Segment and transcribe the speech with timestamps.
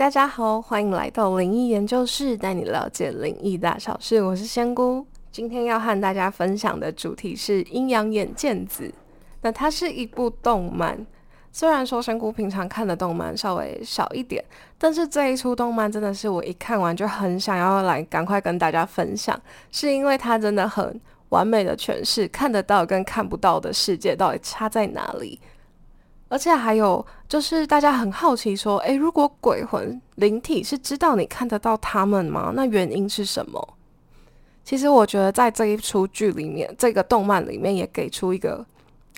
[0.00, 4.22] 大家好，欢迎来到灵异研究室，带你了解灵异大小事。
[4.22, 8.84] 我是仙姑，今天要和大家分享的主题是《阴阳眼剑子》。
[9.42, 11.06] 那它是一部动漫，
[11.52, 14.42] 虽然说仙姑平常看的动漫稍微少一点，
[14.78, 19.38] 但是这一出动漫真的是我一看完就很想要来赶快跟大家分享，
[19.70, 20.98] 是因为它真的很
[21.28, 25.38] 完美的诠释看得到跟看不到的世界到底差在哪里。
[26.30, 32.52] 而且还有，就是大家很好奇说，诶，如果鬼魂灵体是知道你看得到他们吗？
[32.54, 33.74] 那原因是什么？
[34.62, 38.64] 其实我觉得在这一出剧里面，这个动漫里面也给出一个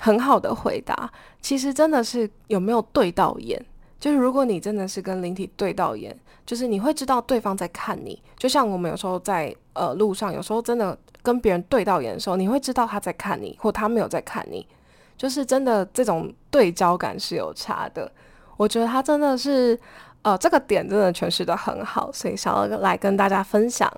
[0.01, 1.13] 很好的回答。
[1.43, 3.63] 其实真的是有没有对到眼？
[4.01, 8.21] 就是如果你真的是跟灵体对到眼，就是你会知道对方在看你。
[8.39, 14.67] 就像我们有时候在呃路上，有时候真的跟别人对到眼的时候，你会知道他在看你，或他没有在看你。
[15.17, 18.11] 就是真的，这种对焦感是有差的。
[18.57, 19.79] 我觉得他真的是，
[20.23, 23.91] 呃，这个点真的诠释的很好，所以想要来跟大家分享。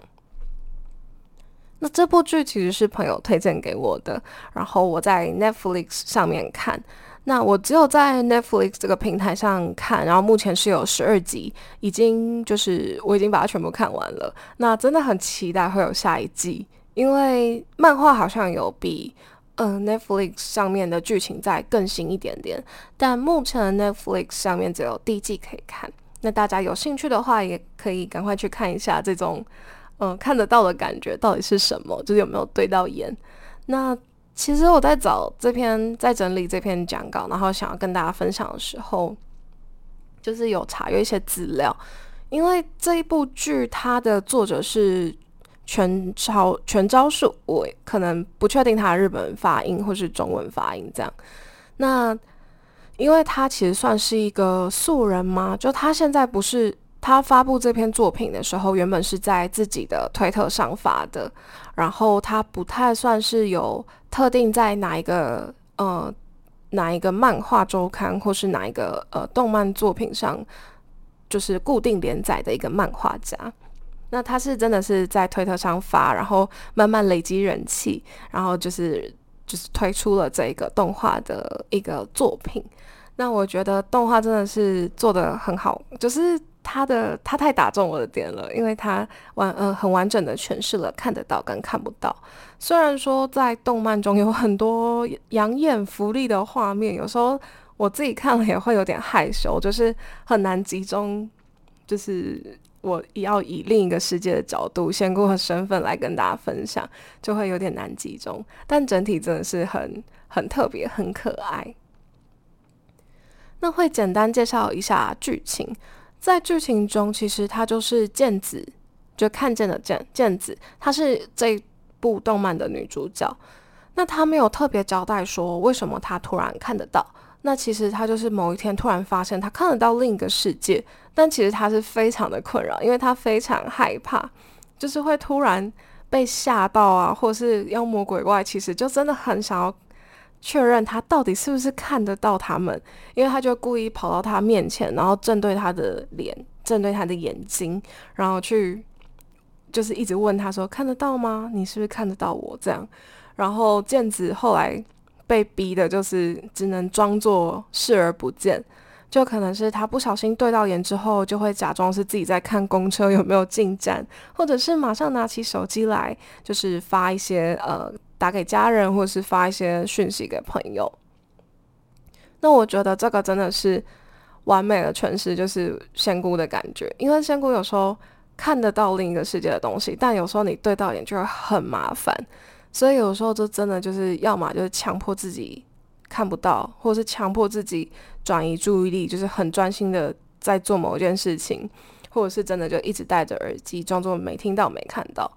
[1.81, 6.83] 那这部剧其实是朋友推荐给我的，然后我在 Netflix 上面看。
[7.25, 14.35] 那我只有在 Netflix 这个平台上看，然后目前是有十二集，已经就是我已经把它全部看完了。
[14.59, 19.15] 那真的很期待会有下一季，因为漫画好像有比。
[19.57, 22.61] 嗯，Netflix 上面的剧情再更新一点点，
[22.97, 25.89] 但目前 Netflix 上面只有第一季可以看。
[26.23, 29.45] 那大家有兴趣的话，也可以赶快去看一下这种，
[29.99, 33.17] 嗯，看得到的感觉到底是什么，就是有没有对到眼。
[33.67, 33.97] 那
[34.35, 39.17] 其实我在找这篇，在整理这篇讲稿，然后想要跟大家分享的时候，
[40.21, 41.77] 就是有查阅一些资料，
[42.31, 45.15] 因为这一部剧它的作者是。
[45.67, 51.13] 全招全招数，我可能不确定它日本发音或是中文发音这样。
[51.77, 52.17] 那
[52.97, 61.31] 因为他其实算是一个素人嘛，就他现在不是他发布这篇作品的时候，原本是在自己的推特上发的，
[61.75, 66.15] 然后他不太算是有特定在哪一个呃
[66.71, 70.45] 哪一个漫画周刊或是哪一个呃动漫作品上，
[71.29, 73.37] 就是固定连载的一个漫画家。
[74.15, 79.13] 那他是真的是在推特上发，然后慢慢累积人气，然后就是
[79.45, 82.65] 就是推出了这个动画的一个作品。
[83.17, 92.15] 那我觉得动画真的是做的很好，就是他的他太打中我的点了，因为他完呃很完整的诠释了看得到跟看不到。
[92.61, 97.37] 虽然说在动漫中有很多养眼福利的画面，有时候
[97.77, 99.93] 我自己看了也会有点害羞，就是
[100.25, 101.29] 很难集中，
[101.87, 102.59] 就是。
[102.85, 106.87] 我要以另一个世界的角度、仙姑和身份来跟大家分享，
[107.23, 108.45] 就会有点难集中。
[108.67, 111.75] 但整体真的是很很特别、很可爱。
[113.61, 115.75] 那会简单介绍一下剧情，
[116.21, 118.63] 在剧情中，其实她就是剑子，
[119.17, 121.59] 就看见的剑剑子，她是这
[122.01, 123.35] 部动漫的女主角。
[123.95, 127.14] 那她没有特别交代说为什么她突然看得到。
[127.47, 130.83] 那其实他就是某一天突然发现，他看得到另一个世界。
[131.17, 134.29] 但其实他是非常的困扰，因为他非常害怕，
[134.77, 135.73] 就是会突然
[136.11, 139.73] 被吓到啊，或是妖魔鬼怪，其实就真的很想要
[140.41, 142.81] 确认他到底是不是看得到他们，
[143.15, 147.81] 因为他就故意跑到他面前，然后正对他的脸，正对他的眼睛，
[148.15, 148.85] 然后去
[149.71, 151.49] 就是一直问他说：“看得到吗？
[151.55, 152.89] 你是不是看得到我？”这样，
[153.37, 154.85] 然后健子后来
[155.27, 158.63] 被逼的就是只能装作视而不见。
[159.11, 170.93] 就可能是他不小心对到眼之后，就会假装是自己在看公车有没有进站，或者是马上拿起手机来，就是发一些呃打给家人，或者是发一些讯息给朋友。
[172.41, 173.81] 那我觉得这个真的是
[174.45, 176.93] 完美的诠释，就是仙姑的感觉。
[176.99, 177.97] 因为仙姑有时候
[178.37, 182.13] 看得到另一个世界的东西，但有时候你对到眼就会很麻烦，
[182.75, 185.65] 所以有时候就真的就是要么就是强迫自己。
[186.07, 187.91] 看不到，或者是强迫自己
[188.23, 191.69] 转移注意力，就是很专心的在做某件事情，
[192.11, 195.29] 或者是真的就一直戴着耳机，装作没听到、没看到。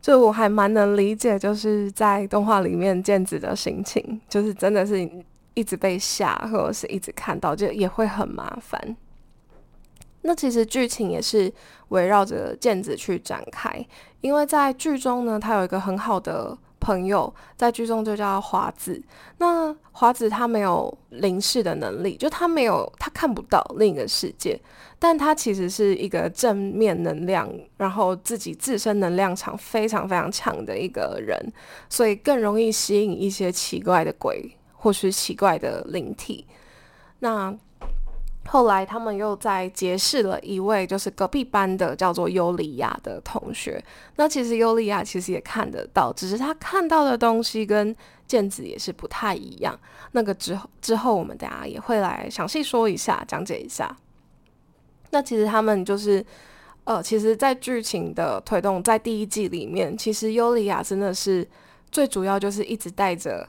[0.00, 5.10] 这我还蛮能理解，就是在动画里面健子的心情，就是真的是
[5.54, 8.96] 一直被吓，或者是一直看到，就也会很麻烦。
[10.22, 11.52] 那其实剧情也是
[11.88, 13.86] 围绕着健子去展开，
[14.20, 16.56] 因为在剧中呢，他有一个很好的。
[16.84, 19.00] 朋友在剧中就叫华子。
[19.38, 24.60] 那华子他没有灵视的能力，就他没有，他看不到另一个世界。
[24.98, 31.38] 但他其实是一个正面能量，然后自己自身能量场非常非常强的一个人，
[31.88, 36.44] 所以更容易吸引一些奇怪的鬼或是奇怪的灵体。
[37.20, 37.56] 那
[38.46, 43.82] 后来他们又在结识了一位就是隔壁班的叫做尤里亚的同学。
[44.16, 47.94] 那其实尤里亚其实也看得到，只是他看到的东西跟
[48.26, 49.78] 健子也是不太一样。
[50.10, 53.96] 那个之后之后我们等下也会来详细说一下，讲解一下。
[55.10, 56.24] 那其实他们就是
[56.84, 61.46] 呃，其实，在剧情的推动，在第一季里面，其实尤里亚真的是
[61.90, 63.48] 最主要，就是一直带着。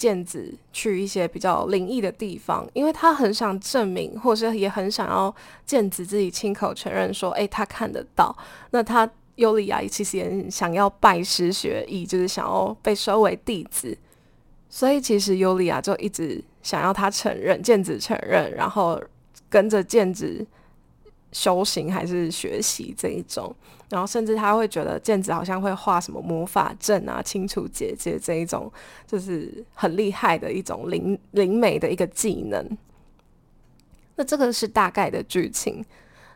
[0.00, 5.32] 剑子去一些比较灵异的地方，因为他很想证明，或是也很想要
[5.66, 8.34] 剑子自己亲口承认说，诶，他看得到。
[8.70, 13.94] 那他尤里亚其实也想要拜师学艺，就是想要被收为弟子。
[14.70, 18.98] 所以其实尤里亚就一直想要他承认，剑子承认，然后
[19.50, 20.46] 跟着剑子
[21.32, 23.54] 修行还是学习这一种。
[23.88, 28.72] 然后甚至他会觉得剑子好像会画什么魔法阵啊，清除结界这一种，
[29.06, 32.64] 就是很厉害的一种灵灵美的一个技能。
[34.14, 35.84] 那这个是大概的剧情。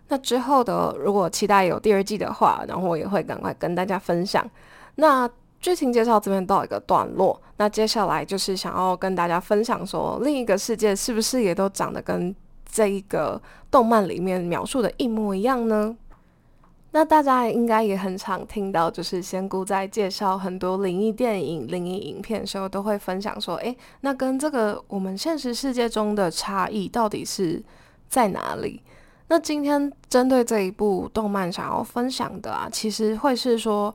[0.08, 4.44] 那之后的，如果期待有第二季的话，然后我也会赶快跟大家分享。
[4.96, 5.28] 那
[5.60, 12.34] 剧情介绍这边到一个段落，那接下来就是想要跟大家分享说，另一个世界是不是也都长得跟
[12.74, 13.40] 这一个
[13.70, 15.96] 动漫里面描述的一模一样呢？
[16.90, 27.62] 那大家应该也很常听到，就是仙姑在介绍很多灵异电影、灵异影片的时候，都会分享说：“诶，那跟这个我们现实世界中的差异到底是
[28.08, 28.82] 在哪里？”
[29.28, 33.94] 那今天针对这一部动漫想要分享的啊，其实会是说，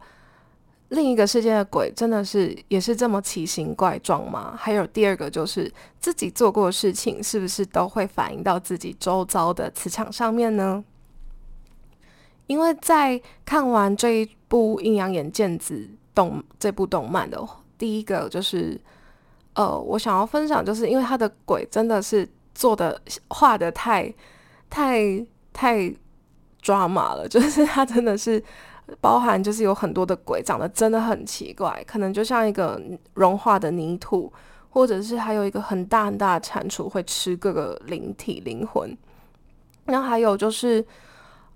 [0.90, 4.56] 另一个世界的鬼真的是也是这么奇形怪状吗？
[4.58, 10.84] 还有第二个就是自己做过的事情，是不是都会反映到自己周遭的磁场上面呢？
[12.48, 15.76] 因为在看完这一部《阴阳眼剑子》
[16.16, 17.40] 动这部动漫的
[17.78, 18.82] 第一个就是，
[19.54, 24.12] 呃，我想要分享，就是因为他的鬼真的是做的画的太
[24.68, 25.94] 太太
[26.60, 28.44] 抓马了， 就是他真的是
[29.02, 32.82] 包含就是有很多的鬼长得真的很奇怪，可能就像一个
[33.14, 34.32] 融化的泥土，
[34.70, 38.98] 或者是还有一个很大很大的蟾蜍会吃各个灵体灵魂，
[39.86, 40.86] 然后还有就是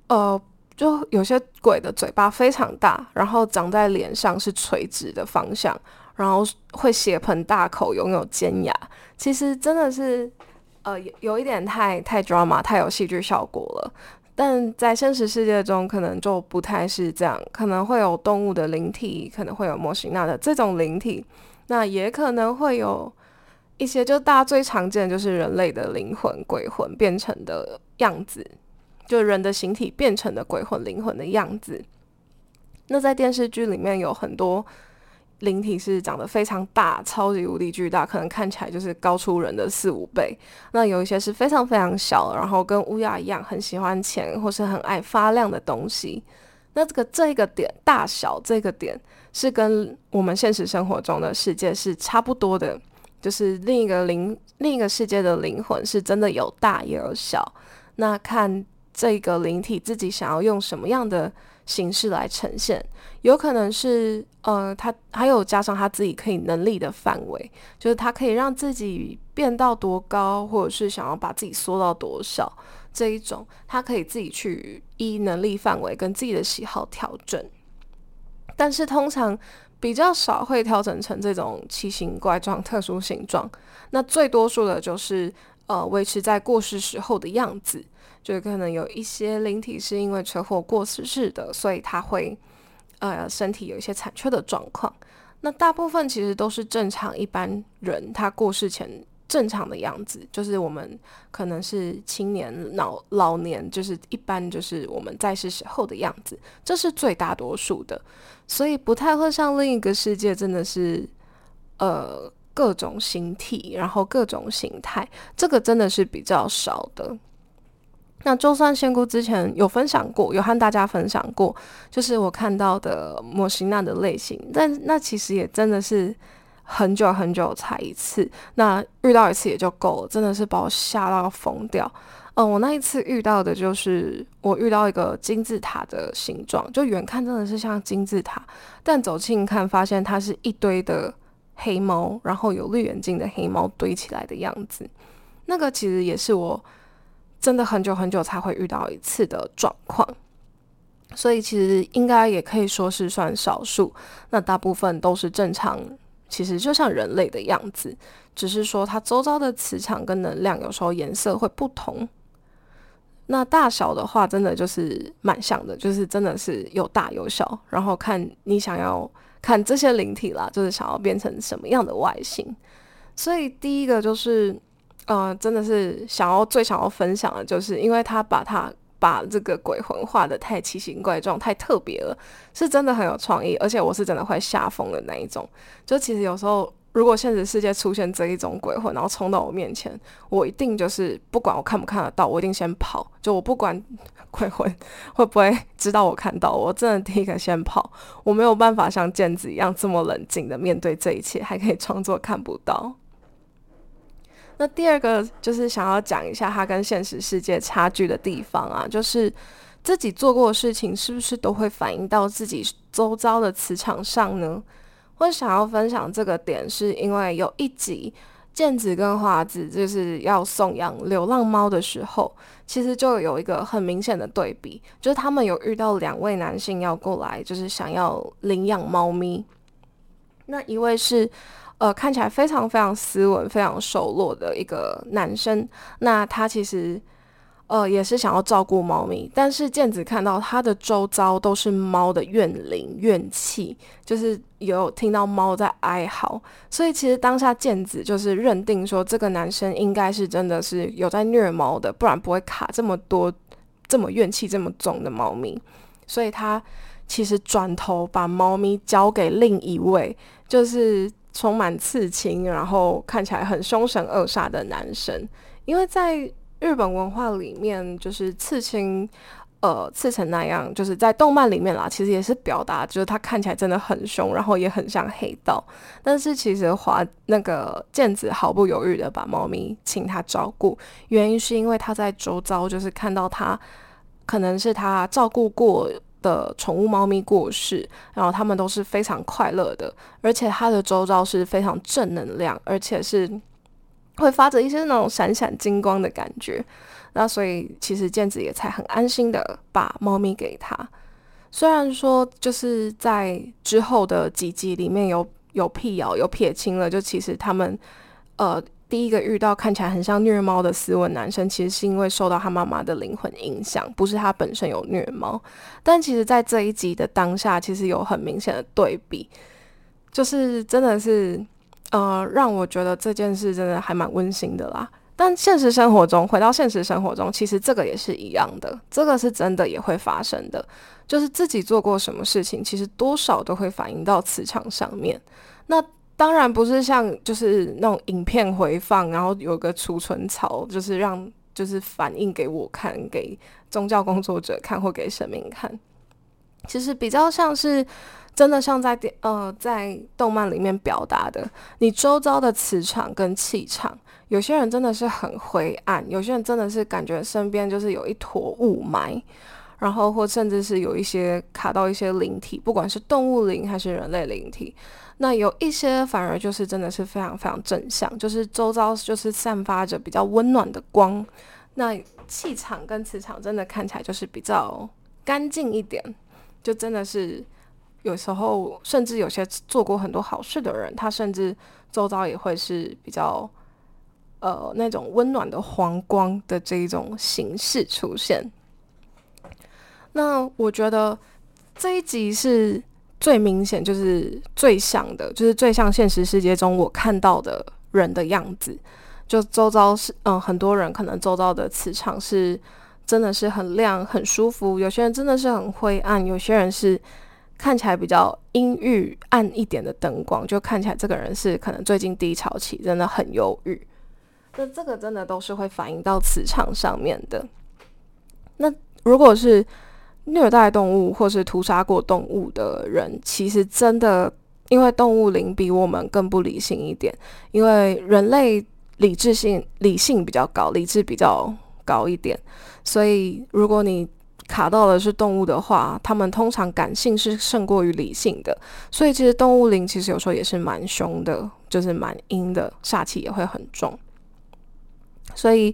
[0.07, 0.41] 呃。
[0.75, 5.79] 就有些鬼的嘴巴非常大，然后长在脸上是垂直的方向，
[6.15, 8.73] 然后会血盆大口，拥有尖牙。
[9.15, 10.29] 其实真的是，
[10.81, 13.93] 呃，有有一点太太 drama，太有戏剧效果了。
[14.35, 21.25] 但在现实世界中，可能就不太是这样，可能会有动物的灵体，可能会有模型那的这种灵体，
[21.67, 23.11] 那也可能会有
[23.77, 28.45] 一些，就大家最常见的就是人类的灵魂、鬼魂变成的样子。
[29.05, 31.83] 就人的形体变成的鬼魂、灵魂的样子。
[32.87, 34.65] 那在电视剧里面有很多
[35.43, 40.37] 灵体是长得非常大、超级无敌巨大，可能看起来就是高出人的四五倍。
[40.73, 46.23] 那有一些是非常非常小，然后跟乌鸦一样，很喜欢钱或是很爱发亮的东西。
[46.73, 48.99] 那这个这个点大小，这个点
[49.31, 52.79] 是跟我们现实生活中的世界是差不多的，
[53.21, 57.53] 就是另一个灵、另一个世界的灵魂是真的有大也有小。
[57.95, 58.65] 那看。
[58.95, 61.31] 这个灵体自己想要用什么样的
[61.65, 62.83] 形式来呈现？
[63.21, 72.51] 有可能是，呃，他还有加上他自己可以能力的范围，就是他可以让自己变到多高，或者是想要把自己缩到多少
[72.91, 77.41] 这一种，他可以自己去依能力范围跟自己的喜好调整。
[78.57, 79.37] 但是通常
[79.79, 83.49] 比较少会调整成这种奇形怪状、特殊形状。
[83.91, 85.33] 那最多数的就是，
[85.67, 87.83] 呃，维持在过世时候的样子。
[88.23, 92.37] 就可能有一些灵体是因为车祸过世的，所以他会
[92.99, 94.93] 呃身体有一些残缺的状况。
[95.41, 98.89] 那大部分其实都是正常一般人他过世前
[99.27, 100.97] 正常的样子，就是我们
[101.31, 108.01] 可能是青年、老老年，就是一般就是我们在世时候的样子，这是最大多数的。
[108.47, 111.05] 所以不太会像另一个世界，真的是
[111.77, 117.17] 呃各种形体，然后各种形态，这个真的是比较少的。
[118.25, 121.53] 那就算仙姑之前有分享过，有和大家分享过，
[121.91, 126.15] 就是我看到的模型那的类型，但那其实也真的是
[126.63, 131.91] 很久很久才一次，那遇到一次也就够了，真的是把我吓到疯掉。
[132.35, 138.41] 嗯，我那一次遇到的就是我遇到一个金字塔的形状，就远看真的是像金字塔，
[138.81, 141.13] 但走近看发现它是一堆的
[141.55, 144.89] 黑猫，然后有绿眼镜的黑猫堆起来的样子，
[145.45, 146.63] 那个其实也是我。
[147.43, 150.07] 真的很久很久才会遇到一次的状况，
[151.13, 153.93] 所以其实应该也可以说是算少数。
[154.29, 155.77] 那大部分都是正常，
[156.29, 157.93] 其实就像人类的样子，
[158.33, 162.07] 只是说它周遭的磁场跟能量有时候颜色会不同。
[163.25, 169.11] 那大小的话，真的就是蛮像的，就是真的是有大有小，然后看你想要
[169.43, 172.43] 看这些灵体啦，就是想要变成什么样的外形。
[173.15, 174.59] 所以第一个就是，
[175.05, 182.17] 呃，真的是想要最想要分享的，就是因为他把他把这个鬼魂画的太奇形怪状、太特别了，
[182.55, 185.47] 是真的很有创意，而且我是真的会吓疯的那一种。
[185.85, 186.73] 就其实有时候。
[186.93, 193.05] 如果现实世界出现这一种鬼魂，然后冲到我面前，我一定就是不管我看不看得到，我一定先跑。
[193.21, 193.83] 就我不管
[194.29, 194.73] 鬼魂
[195.15, 197.91] 会不会知道我看到，我真的第一个先跑。
[198.23, 202.93] 我没有办法像健子一样这么冷静的面对这一切，还可以装作看不到。
[204.57, 209.33] 那第二个就是想要讲一下他跟现实世界差距的地方啊，就是
[209.83, 214.61] 自己做过的事情是不是都会反映到自己周遭的磁场上呢？
[215.19, 218.13] 我想要分享这个点，是因为有一集
[218.53, 229.45] 健子跟华子就是要送养流浪猫的时候，其实就有一个很明显的对比，就是他们有遇到两位男性要过来，就是想要领养猫咪。
[230.47, 231.29] 那一位是
[231.77, 235.67] 呃看起来非常非常斯文、非常瘦弱的一个男生，
[235.99, 237.01] 那他其实。
[237.67, 246.39] 呃，也是想要照顾猫咪，但是健子看到他的周遭都是猫的怨灵怨气，就是有听到猫在哀嚎，
[246.69, 253.33] 所以其实当下健子就是认定说这个男生应该是真的是有在虐猫的，不然不会卡这么多
[253.87, 255.59] 这么怨气这么重的猫咪，
[256.05, 256.61] 所以他
[257.07, 260.15] 其实转头把猫咪交给另一位，
[260.47, 265.27] 就是充满刺青，然后看起来很凶神恶煞的男生，
[265.65, 266.31] 因为在。
[266.63, 269.07] 日本文化里面，就是刺青，
[269.59, 275.61] 呃，刺成那样，就是在动漫里面啦，其实也是表达，就是他看起来真的很凶，然后也很像黑道。
[276.01, 280.77] 但是其实华那个健子毫不犹豫的把猫咪请他照顾，
[281.09, 283.59] 原因是因为他在周遭就是看到他，
[284.25, 285.91] 可能是他照顾过
[286.21, 293.29] 的宠物猫咪过世，然后他们都是非常快乐的，而且他的周遭是非常正能量，而且是。
[294.17, 296.63] 会发着一些那种闪闪金光的感觉，
[297.13, 300.77] 那所以其实健子也才很安心的把猫咪给他。
[301.49, 307.77] 虽然说就是在之后的几集里面有有辟谣有撇清了，就其实他们
[308.35, 315.41] 呃第一个遇到看起来很像虐猫的斯文男生，其实是因为受到他妈妈的灵魂影响，不是他本身有虐猫。
[315.81, 319.27] 但其实，在这一集的当下，其实有很明显的对比，
[320.11, 321.43] 就是真的是。
[321.93, 324.89] 呃，让我觉得这件事真的还蛮温馨的啦。
[325.15, 330.67] 但现实生活中，回到现实生活中，其实这个也是一样的，这个是真的也会发生的。
[331.07, 335.21] 就是自己做过什么事情，其实多少都会反映到磁场上面。
[335.67, 335.79] 那
[336.17, 343.37] 当然不是像就是那种影片回放，然后有个储存槽，就是让就是反映给我看，给
[343.69, 345.79] 宗教工作者看，或给神明看。
[346.67, 347.85] 其实比较像是。
[348.35, 351.47] 真的像在电呃在动漫里面表达的，
[351.77, 353.95] 你周遭的磁场跟气场，
[354.29, 359.21] 有些人真的是很灰暗，有些人真的是感觉身边就是有一坨雾霾，
[359.77, 364.75] 然后或甚至是有一些卡到一些灵体，不管是动物灵还是人类灵体，
[365.17, 371.23] 那有一些反而就是真的是非常非常正向，就是周遭就是散发着比较温暖的光，
[371.75, 371.95] 那
[372.27, 374.89] 气场跟磁场真的看起来就是比较
[375.23, 376.03] 干净一点，
[376.63, 377.43] 就真的是。
[378.03, 381.55] 有时候，甚至有些做过很多好事的人，他甚至
[381.89, 383.49] 周遭也会是比较，
[384.39, 388.51] 呃，那种温暖的黄光的这一种形式出现。
[390.11, 391.17] 那我觉得
[391.75, 392.83] 这一集是
[393.21, 398.77] 最明显，就是最像的，就是最像现实世界中我看到的人的样子。
[399.25, 402.59] 就周遭是，嗯，很多人可能周遭的磁场是
[403.05, 406.99] 真的是很亮、很舒服；有些人真的是很灰暗，有些人是。
[407.63, 413.81] 看起来比较阴郁、暗一点的灯光，就看起来这个人是可能最近低潮期，真的很忧郁。
[414.57, 417.47] 那这个真的都是会反映到磁场上面的。
[418.57, 418.69] 那
[419.03, 419.65] 如果是
[420.25, 424.29] 虐待动物或是屠杀过动物的人，其实真的
[424.67, 427.17] 因为动物灵比我们更不理性一点，
[427.51, 428.61] 因为人类
[428.97, 431.49] 理智性理性比较高，理智比较
[431.85, 432.37] 高一点，
[432.83, 434.05] 所以如果你
[434.47, 438.57] 卡到的是动物的话，他们通常感性是胜过于理性的，
[438.91, 443.97] 所以其实动物灵其实有时候也是蛮凶的，就是蛮阴的，煞气也会很重。
[445.33, 445.73] 所以，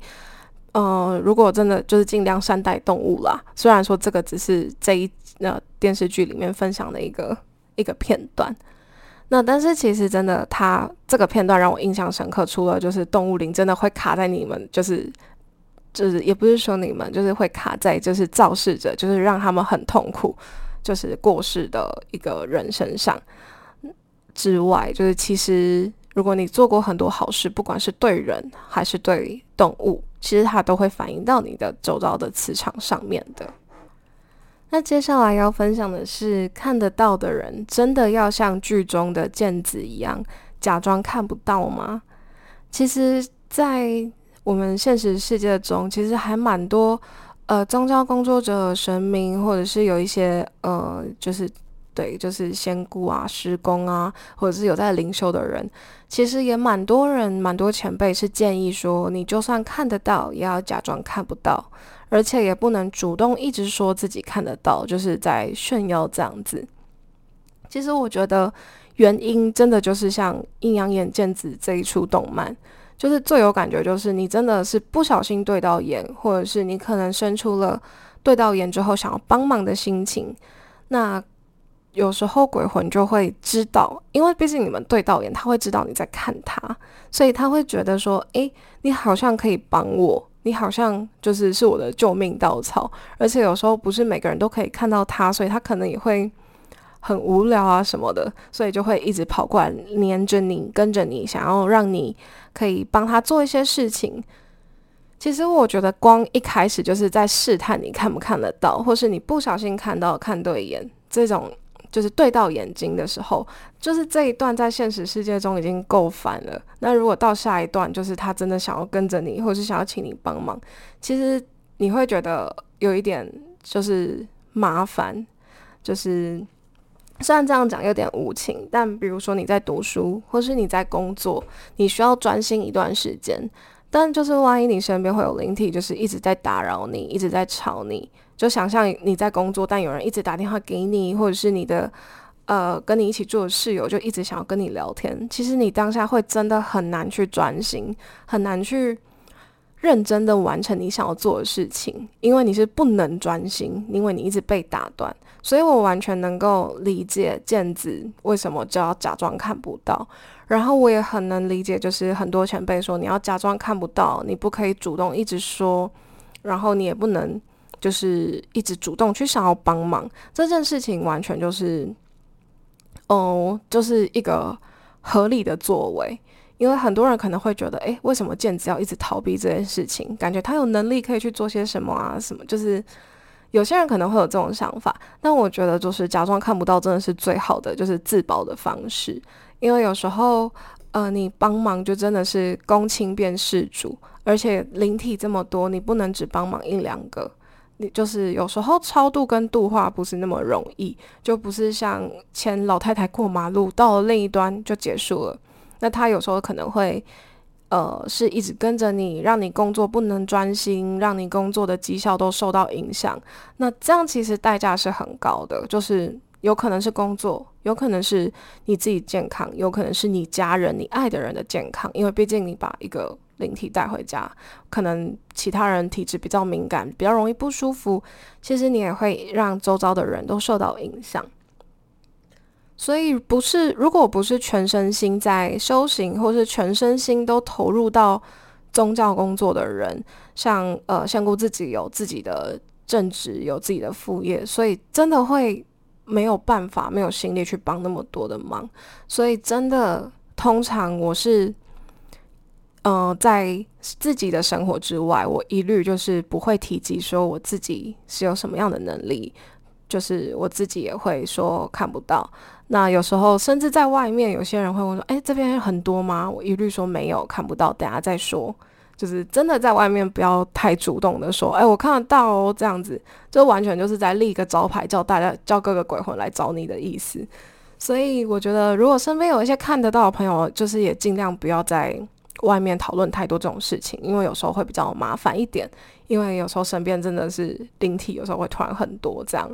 [0.73, 3.41] 呃，如果真的就是尽量善待动物啦。
[3.55, 5.09] 虽然说这个只是这一
[5.39, 7.35] 呃电视剧里面分享的一个
[7.75, 8.55] 一个片段，
[9.29, 15.11] 那但是其实真的，它这个片段让我印象深刻，除了就是动物灵真的会卡在你们就是。
[15.93, 20.35] 就是也不是说你们就是会卡在就是肇事者，就是让他们很痛苦，
[20.83, 23.19] 就是过世的一个人身上
[24.33, 33.51] 之外，就是其实如果你做过很多好事，不管是对人还是对动物，其实它都会反映到你的周遭的磁场上面的。
[34.71, 40.23] 那接下来要分享的是，看得到的人真的要像剧中的健子一样
[40.61, 42.03] 假装看不到吗？
[42.69, 44.07] 其实，在
[44.43, 46.99] 我们现实世界中，其实还蛮多，
[47.45, 51.47] 呃，宗教工作者、神明，或者是有一些，呃，就是
[51.93, 55.69] 对，就是仙姑啊、师公啊，或者是有在灵修的人，
[56.07, 61.63] 其实也蛮多人、蛮多前辈是建议说，你就算看得到，也要假装看不到，
[62.07, 66.65] 而且也不能主动一直说自己看得到，就是在炫耀这样子。
[67.67, 68.51] 其实我觉得
[68.95, 72.55] 原因真的就是像《阴阳眼剑子》这一出动漫。
[72.99, 77.81] 就是最有感觉，就是你真的是不小心对到眼，或者是你可能生出了
[78.21, 80.35] 对到眼之后想要帮忙的心情。
[80.89, 81.23] 那
[81.93, 86.77] 有时候鬼魂就会知道，因为毕竟你们对到眼，他会知道你在看他，
[87.09, 88.51] 所以他会觉得说：“诶，
[88.81, 96.29] 你好像可以帮我，你好像就是是我的救命稻草。”而且有时候不是每个人都可以看到他，所以他可能也会。
[97.01, 102.15] 很无聊啊什么的，所以就会一直跑过来黏着你，跟着你，想要让你
[102.53, 104.23] 可以帮他做一些事情。
[105.17, 111.51] 其实我觉得，光一开始就是在试探你看不看得到，或是你不小心看到看对眼，这种
[111.91, 113.45] 就是对到眼睛的时候，
[113.79, 116.61] 就是这一段在现实世界中已经够烦了。
[116.79, 120.59] 那如果到下一段，就是他真的想要跟着你，或是想要请你帮忙，
[121.01, 121.41] 其实
[121.77, 123.29] 你会觉得有一点
[123.61, 125.25] 就是麻烦，
[125.81, 126.45] 就是。
[127.21, 131.43] 虽然这样讲有点无情，但比如说你在读书，或是你在工作，
[131.75, 133.49] 你需要专心一段时间。
[133.91, 141.91] 但就是万一你身边会有灵体，就是一直在打扰你，一直在吵你，就想象你在工作，但有人一直打电话给你，或者是你的
[142.45, 145.27] 呃跟你一起住的室友就一直想要跟你聊天。
[145.27, 147.95] 其实你当下会真的很难去专心，
[148.27, 148.95] 很难去
[149.81, 155.15] 认真的完成你想要做的事情，因为你是不能专心，因为你一直被打断。
[155.41, 160.05] 所以我完全能够理解健子为什么就要假装看不到，
[160.47, 165.89] 然后我也很能理解，就是很多前辈说你要假装看不到，你不可以主动一直说，
[166.41, 167.39] 然后你也不能
[167.79, 171.89] 就是一直主动去想要帮忙，这件事情完全就是，
[173.07, 174.55] 哦，就是一个
[174.99, 176.19] 合理的作为，
[176.59, 180.15] 因为很多人可能会觉得，诶，为什么健子要一直逃避这件事情？
[180.17, 182.83] 感觉他有能力可以去做些什么啊，什么就是。
[183.51, 189.19] 有些人可能会有这种想法，但我觉得就是假装看不到，真的是最好的就是自保的方式。
[189.59, 190.47] 因为有时候，
[190.91, 197.31] 呃，你帮忙就真的是公亲变事主，而且灵体这么多，你不能只帮忙一两个。
[197.77, 205.35] 你就是有时候超度跟度化不是那么容易，就不是像牵老太太过马路到了另一端就结束了。
[205.79, 207.03] 那他有时候可能会。
[207.71, 213.21] 呃，是一直跟着你，让你工作不能专心，让你工作的绩效都受到影响。
[213.57, 218.33] 那这样其实代价是很高的，就是有可能是工作，有可能是
[218.65, 221.91] 你自己健康，有可能是你家人、你爱的人的健康。
[221.93, 224.27] 因为毕竟你把一个灵体带回家，
[224.71, 228.01] 可能其他人体质比较敏感，比较容易不舒服。
[228.41, 231.23] 其实你也会让周遭的人都受到影响。
[232.81, 238.19] 所以不是，如果不是全身心在修行，或是全身心都投入到
[238.71, 240.01] 宗教工作的人，
[240.33, 245.63] 像呃，香菇自己有自己的正职，有自己的副业，所以真的会
[246.05, 248.67] 没有办法，没有心力去帮那么多的忙。
[249.09, 251.53] 所以真的，通常我是，
[252.83, 259.33] 呃，在自己的生活之外，我一律就是不会提及说我自己是有什么样的能力，
[259.89, 262.31] 就是我自己也会说看不到。
[262.71, 268.55] 那有时候甚至在外面，有些人会问说：“哎，这边很多吗？”我一律说没有，看不到，等下再说。
[268.95, 273.01] 就是真的在外面不要太主动的说：“哎，我看得到哦。”这样子
[273.31, 277.25] 就完全就是在立一个招牌，叫大家叫各个鬼魂来找你的意思。
[277.79, 281.99] 所以我觉得，如果身边有一些看得到的朋友，就是也尽量不要在
[282.43, 285.67] 外面讨论太多这种事情，因为有时候会比较麻烦一点。
[286.05, 289.49] 因为有时候身边真的是灵体，有时候会突然很多这样。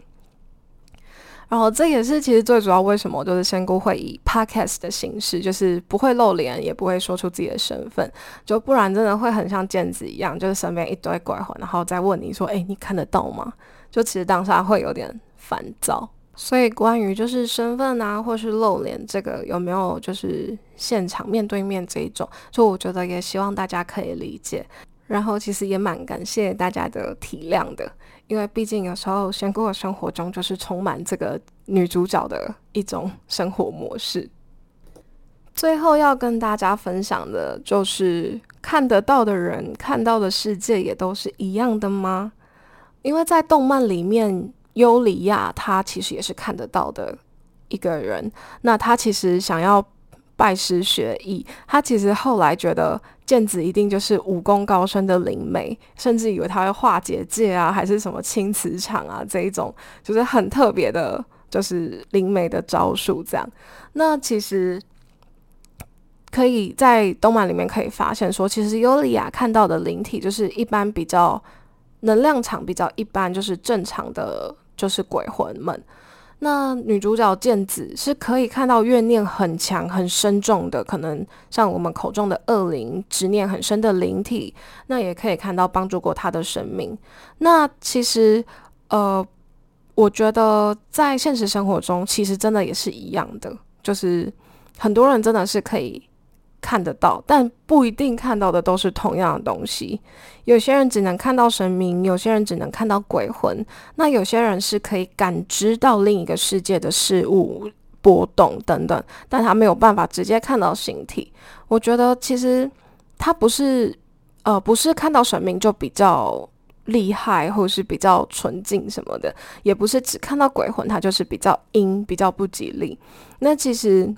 [1.47, 8.12] 然后这也是其实最主要为什么就是仙姑会以 podcast 的形式，就是不会露脸，也不会说出自己的身份，
[8.45, 13.53] 就不然真的会很像健子一样，就是身边一堆怪魂，然后再问你说：“哎，你看得到吗？”
[13.91, 16.10] 就其实当下会有点烦躁。
[16.38, 24.65] 所以关于就是身份啊，或是露脸这个有没有就是现场面对面这一种，就我觉得也希望大家可以理解。
[25.08, 27.89] 然后其实也蛮感谢大家的体谅的，
[28.28, 34.30] 因为毕竟有时候仙姑的生活中就是充满这个女主角的一种生活模式。
[35.54, 42.34] 最后要跟大家分享的就是，看得到的人看到的世界也都是一样的吗？
[43.04, 47.18] 因为在动漫里面，尤里亚他其实也是看得到的
[47.70, 48.30] 一个人。
[48.62, 49.86] 那他其实想要
[50.36, 63.50] 拜师学艺，他其实后来觉得剑子一定就是武功高深的灵媒，甚至以为他会化结界啊，还是什么青磁场啊这一种，就是很特别的，就是灵媒的招数这样。
[63.94, 64.82] 那其实。
[66.32, 71.42] 可以在动漫里面可以发现，说其实尤里亚看到的灵体就是一般比较
[72.02, 75.82] 能量场比较一般，就是正常的，就是鬼魂们。
[76.45, 84.53] 那女主角剑子是可以看到怨念很强、很深重的，可能像我们口中的恶灵、执念很深的灵体。
[84.86, 86.95] 那也可以看到帮助过她的神明。
[87.39, 88.45] 那其实，
[88.89, 89.25] 呃，
[89.95, 94.31] 我觉得在现实生活中，其实真的也是一样的，就是
[94.77, 95.99] 很多人真的是可以。
[96.65, 100.01] 看得到，但不一定看到的都是同样的东西。
[100.45, 103.63] 有些人只能看到神明，有些人只能看到鬼魂。
[103.97, 107.69] 那有些人是可以感知到另一个世界的事物
[108.01, 111.32] 波动等等，但他没有办法直接看到形体。
[111.67, 112.69] 我觉得其实
[113.19, 113.95] 他不是，
[114.41, 116.49] 呃，不是看到神明就比较
[116.86, 122.97] 厉害，或是比较纯净什么的，也不是只看到鬼魂，他就是比较阴，比较不吉利。
[123.38, 124.12] 那其实。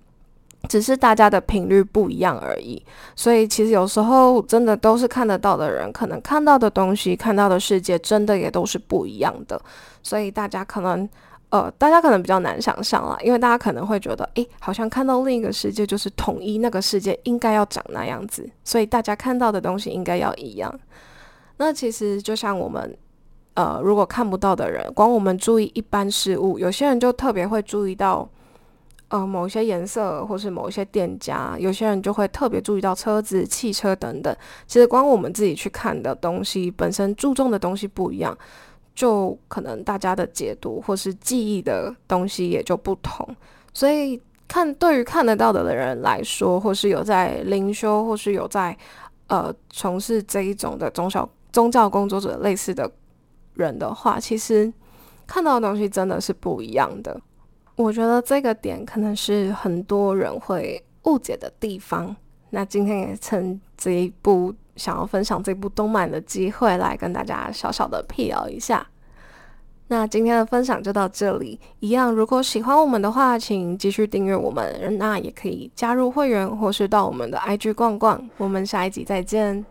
[0.67, 2.83] 只是大家的频率不一样而已，
[3.15, 9.61] 所以其实有时候真的都是看得到的人，可能看到的东西、看到的世界，真的也都是不一样的。
[10.03, 11.07] 所以大家可能，
[11.51, 20.73] 呃，大家可能比较难想象啦，因为大家可能会觉得，诶，好像看到另一个世界就是统一那个世界应该要长那样子，所以大家看到的东西应该要一样。
[21.57, 22.97] 那其实就像我们，
[23.53, 28.27] 呃，如果看不到的人，光我们注意一般事物，有些人就特别会注意到。
[29.09, 34.35] 呃，某一些颜色，或是某一些店家，有些人就会特别注意到车子、汽车等等。
[34.67, 38.37] 其实光我们自己去看的东西，本身注重的东西不一样，
[38.93, 43.25] 就可能大家的解读或是记忆的东西也就不同。
[43.73, 48.77] 所以看对于看得到的的人来说，或是有在灵修，或是有在
[49.27, 52.91] 呃从事这一种的宗教宗教工作者类似的
[53.53, 54.73] 人的话，其实
[55.25, 57.21] 看到的东西真的是不一样的。
[57.77, 62.13] 我觉得这个点可能是很多人会误解的地方。
[62.49, 68.85] 那今天也趁这一部想要分享这部动漫的机会，来跟大家小小的辟谣一下。
[69.89, 71.59] 那今天的分享就到这里。
[71.79, 74.97] 一样，如果喜欢我们的话，请继续订阅我们。
[74.97, 78.29] 那也可以加入会员，或是到我们的 IG 逛逛。
[78.37, 79.63] 我们下一集再见。